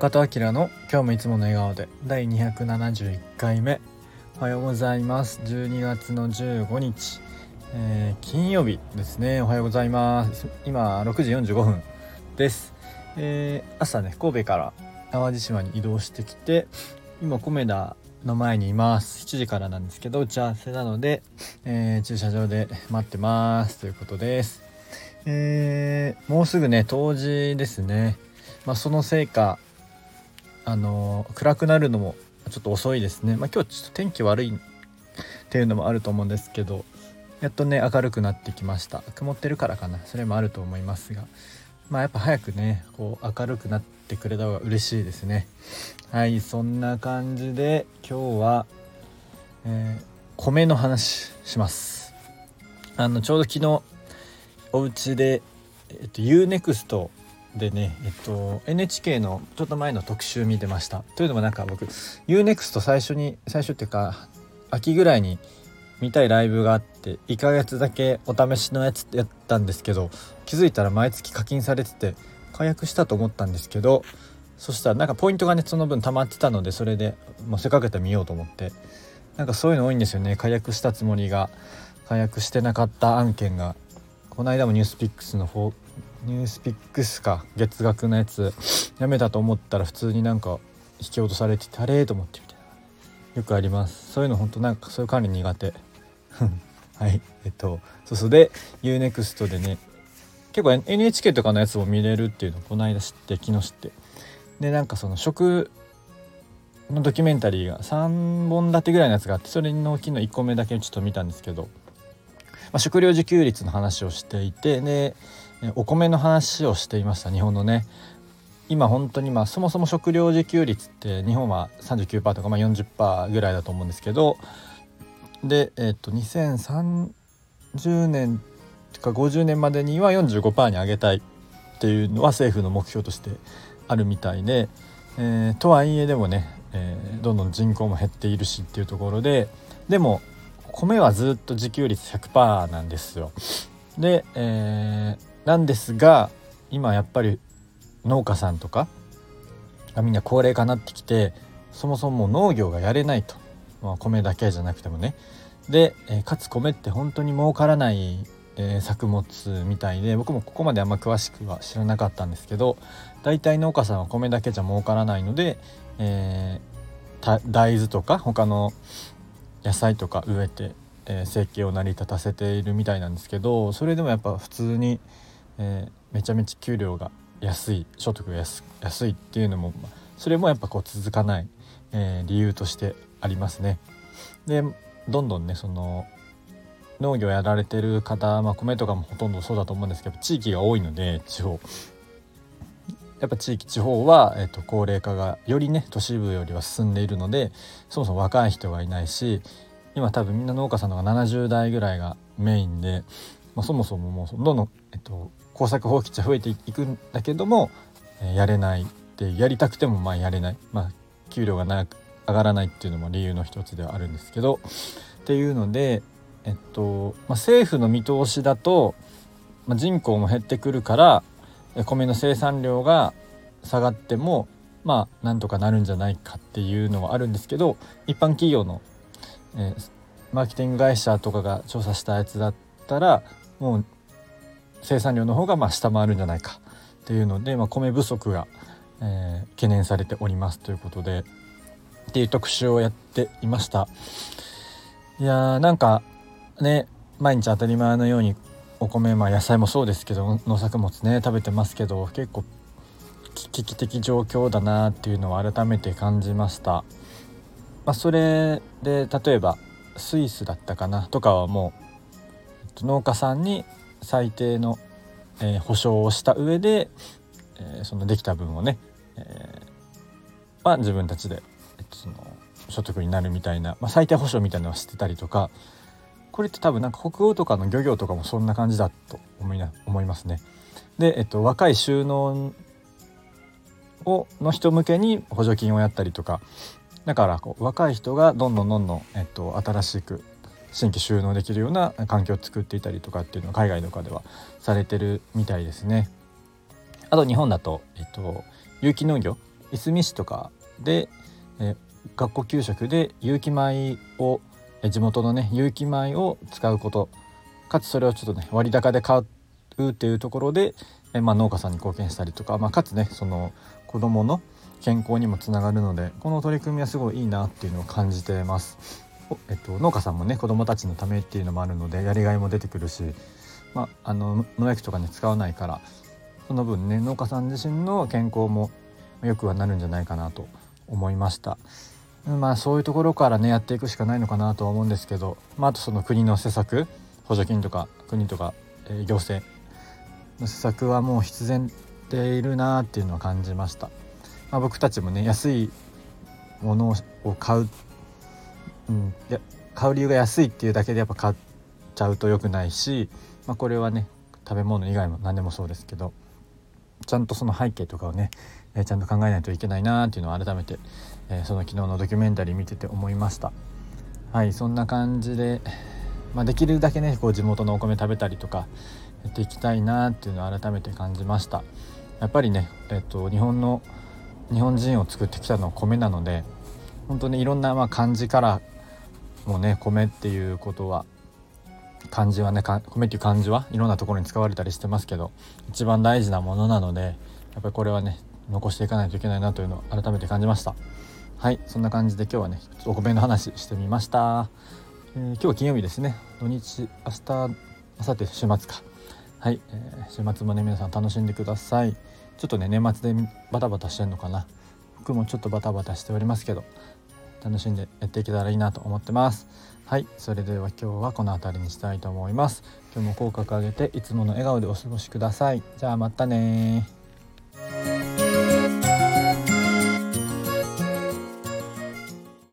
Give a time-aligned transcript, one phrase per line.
[0.00, 3.82] 中戸明の今日もいつもの笑顔で第271回目。
[4.38, 5.42] おはようございます。
[5.44, 7.20] 12月の15日、
[7.74, 9.42] えー、金曜日ですね。
[9.42, 10.46] おはようございます。
[10.64, 11.82] 今6時45分
[12.38, 12.72] です、
[13.18, 14.72] えー、朝ね神戸から
[15.12, 16.66] 淡路島に移動してきて
[17.20, 19.26] 今米田の前にいます。
[19.26, 21.22] 7時からなんですけど打ち合わせなので、
[21.66, 23.80] えー、駐車場で待ってます。
[23.80, 24.62] ということです。
[25.26, 28.16] えー、もうすぐね冬至ですね。
[28.64, 29.58] まあ、そのせいか
[30.64, 32.14] あの暗くなるのも
[32.50, 34.58] ちょっと遅いですね、まあ、今日ちょっと天気悪いっ
[35.50, 36.84] ていうのもあると思うんですけど
[37.40, 39.02] やっとね明るくなってきました。
[39.14, 39.98] 曇ってるからかな。
[40.04, 41.24] それもあると思いますが。
[41.88, 45.48] まあやっぱ早くねこう明るくなってくれた方が嬉しいですね。
[46.12, 48.66] はいそんな感じで今日は、
[49.64, 50.04] えー、
[50.36, 52.12] 米の話します。
[52.96, 53.82] あのちょうど昨日
[54.72, 55.42] お家で
[55.88, 57.08] えっと UNEXT
[57.56, 61.02] でねえっと NHK のちょっと前の特集見てました。
[61.16, 61.84] というのもなんか僕
[62.28, 64.28] UNEXT 最初に最初っていうか
[64.70, 65.38] 秋ぐらいに
[66.00, 70.10] 見たいライブがあって1ヶ月だけお試しのやつやったんですけど
[70.46, 72.14] 気づいたら毎月課金されてて
[72.52, 74.02] 解約したと思ったんですけど
[74.56, 77.14] そしたらなんかポイントがねその分溜まってたのでそれで
[77.48, 78.72] もうせっかくやったら見ようと思って
[79.36, 80.36] なんかそういうの多いんですよね。
[80.36, 81.48] 解約したつもりが
[82.08, 83.74] 解約してなかった案件が
[84.28, 85.72] この間もニュースピックスの方
[86.24, 88.52] ニュースピックスか月額のやつ
[88.98, 90.58] やめたと思ったら普通になんか
[90.98, 92.60] 引き落とされててあれと思ってみたいな。
[93.36, 94.12] よくあります。
[94.12, 95.72] そういうのほんとなんかそういう管理苦手。
[96.98, 97.20] はい。
[97.44, 98.30] えっとそうそう。
[98.30, 98.50] で
[98.82, 99.78] UNEXT でね
[100.52, 103.90] 結構 NHK とかのやつも見れるっていうのをこの間知って昨日知って。
[104.60, 105.70] でなんかその食
[106.92, 111.68] のドキュメンタリーが3本立てぐらいのやつがあってそれの昨日1個目だけちょっと見たんですけど、ま
[112.74, 115.14] あ、食料自給率の話をしていてで
[115.74, 117.86] お米の話をしていました日本のね
[118.68, 124.36] 今本当にまあそもそも食料自給率って日本は39%とかまあ40%ぐらいだと思うんですけど
[125.44, 127.10] でえっ、と2030
[128.08, 128.40] 年
[128.92, 131.20] とか50年までには45%に上げたいっ
[131.80, 133.30] ていうのは政府の目標として
[133.88, 134.68] あるみたいで、
[135.18, 139.48] えー、とはいえでもね、えー、どんどん人口も減っているしっていうところで
[139.88, 140.20] でも
[140.72, 143.32] 米はずっと自給率100%なんですよ。
[143.98, 146.30] で、えー、なんですが
[146.70, 147.40] 今やっぱり
[148.04, 148.86] 農家さんとか
[149.96, 151.32] みんな高齢化になってきて
[151.72, 153.34] そもそも農業がやれないと、
[153.82, 155.16] まあ、米だけじゃなくてもね。
[155.68, 158.24] で、え、かつ米って本当に儲からない、
[158.56, 159.24] え、作物
[159.66, 162.76] みたいで僕もここまであんま詳しくは知らなかったんですけど
[163.24, 165.58] 大体農家さんは米だけじゃ儲からないので、
[165.98, 168.70] えー、大豆とか他の
[169.64, 170.70] 野菜とか植えて、
[171.06, 175.00] え生計を成り立たせているみたいなんですけどそれでもやっぱ普通に
[175.60, 177.10] えー、めちゃめちゃ給料が
[177.40, 179.72] 安い所得が安安いっていうのも
[180.16, 181.48] それもやっぱこう続かない、
[181.92, 183.78] えー、理由としてありますね。
[184.46, 184.64] で
[185.08, 186.06] どんどんねその
[187.00, 191.60] 農業やられてる方、まあ、米とかもほとんどそうだと思うんですけど地域が多いので地方
[193.20, 197.52] やっぱ地域地方は、えー、と高齢化がよりね都市部よりは進んでいるので
[197.88, 199.42] そもそも若い人がいないし
[199.94, 203.02] 今多分みんな農家さんのが70代ぐらいがメインで、
[203.54, 207.70] まあ、そもそももうどんどん、えっと、耕作放棄地増えていくんだけども、
[208.22, 210.90] えやれないってやりたくてもまあやれない、まあ、
[211.30, 211.96] 給料が長く
[212.26, 214.60] 上がらないっていうのも理由の一つではあるんですけど
[215.22, 216.02] っていうので、
[216.44, 218.94] えっとまあ、政府の見通しだと、
[219.66, 221.22] まあ、人口も減ってくるから
[221.84, 223.12] 米の生産量が
[223.62, 224.48] 下がっても
[224.84, 228.80] まあなんとかなるんじゃないかっていうのはあるんですけど一般企業の、
[229.56, 229.90] えー、
[230.32, 232.54] マーケティング会社とかが調査したやつだっ
[232.86, 233.22] たら
[233.58, 233.84] もう
[234.82, 236.60] 生産量の方がまあ下回るんじゃないか。
[237.02, 238.46] っていうので、まあ、米不足が、
[239.00, 241.24] えー、懸念されておりますということで。
[242.10, 243.86] っていう特集をやっていました。
[245.20, 246.02] いやーなんか
[246.60, 248.34] ね毎日当たり前のように
[248.80, 252.44] お米まあ野菜もそうですけど農作物ね食べてますけど結構
[253.34, 256.84] 危機的状況だなっていうのを改めて感じました、
[257.84, 259.56] まあ、それで例えば
[259.96, 261.72] スイスだったかなとかはも
[262.82, 263.64] う農家さんに
[264.02, 264.78] 最低の、
[265.40, 266.90] えー、保証をした上で、
[267.58, 268.78] えー、そのできた分をね、
[269.16, 269.70] えー、
[270.64, 271.42] まあ、自分たちで、
[271.78, 272.14] えっと、その
[272.68, 275.50] 所得になるみたいな、まあ、最低保証みたいなのをしてたりとか
[276.32, 280.40] これって多分なんか北欧とかの漁業とかもそんな感じだと思いな思いますね。
[280.98, 282.52] で、えっと、若い収納
[284.04, 286.40] をの人向けに補助金をやったりとか
[287.04, 290.22] だからこう若い人がどんどんどんどん、えっと、新しく
[290.72, 294.22] 新規収納できるような環境を作っていたりとかっていうのは海外とかでは
[294.60, 296.08] されてるみたいですね。
[297.10, 298.44] あと日本だと、えっと、
[298.80, 299.36] 有機農業
[299.72, 300.50] いすみ市とか
[300.80, 301.08] で、
[301.58, 301.76] え
[302.16, 304.40] 学校給食で有機米を
[304.88, 307.08] 地元のね有機米を使うこと
[307.68, 309.18] かつそれをちょっとね割高で買
[309.76, 310.74] うっていうところで、
[311.12, 313.52] えまあ、農家さんに貢献したりとか、まあ、かつねその
[313.86, 314.40] 子どもの
[314.80, 319.09] 健康にもつながるのでこの取り組みはすごいいいなっていうのを感じてます。
[319.48, 323.02] えっと、農家さんもね子どもたちのためっていうのもあるのでやりがいも出てくるし、
[323.74, 325.80] まあ、あの農薬とかね使わないから
[326.48, 328.70] その分ね農家さん自身の健康も
[329.22, 330.48] 良くはなるんじゃないかなと
[330.88, 331.58] 思いました。
[332.26, 336.86] まあそういうところからねやっていくしかないのかなとは思うんですけど、まあ、あとその国の施策
[337.24, 338.52] 補助金とか国とか、
[338.88, 339.46] えー、行政
[340.38, 341.70] の施策はもう必然
[342.10, 343.88] でいるなっていうのは感じました。
[344.50, 345.70] まあ、僕たちもね安い
[346.60, 346.94] もの
[347.24, 347.68] を買う、
[348.90, 349.40] うん、いや
[349.74, 351.34] 買う理由が安いっていうだけでやっぱ買っ
[351.94, 353.08] ちゃうと良くないし、
[353.46, 354.08] まあ、これはね
[354.46, 356.12] 食べ物以外も何でもそうですけど
[357.06, 358.30] ちゃんとその背景とかをね、
[358.74, 360.78] えー、ちゃんと考えないといけないなっていうのを改めて、
[361.28, 363.52] えー、その昨日のドキュメンタリー見てて思いました。
[364.32, 365.60] はいそんな感じで、
[366.34, 368.66] まあ、できるだけねこう地元のお米食べたりとか
[369.24, 371.62] やっていきたいなっていうのを改めて感じました。
[372.20, 373.82] やっぱりね、えっと、日本の
[374.52, 376.44] 日本人を作ってきたのは米なので
[377.08, 378.60] 本当にいろんなまあ漢字から
[379.46, 381.04] もうね米っていうことは
[382.10, 385.32] 漢字はね米っていう漢字はいろんなところに使われたりしてますけど
[385.68, 388.18] 一番大事なものなのでやっぱりこれはね
[388.50, 390.74] 残していかないといけないなというのを改めて感じました。
[391.36, 394.50] はいそんな感じで今日はねお米の話してみました、
[395.16, 396.16] えー、今日は金曜日ですね。
[396.38, 397.56] 土日明日
[397.98, 398.82] 明後日週末か。
[399.38, 401.96] はい、えー、週末もね皆さん楽しんでください。
[402.38, 404.46] ちょっとね年末でバタバタしてんのかな。
[404.98, 406.64] 僕もちょっとバタバタしておりますけど。
[407.42, 409.46] 楽しんでやっていけたらいいなと思ってます。
[409.86, 412.62] はいそれでは今日はこの辺りにしたいと思います。
[412.94, 415.62] 今日も口角上げていつもの笑顔でお過ごしください。
[415.78, 416.99] じゃあまたね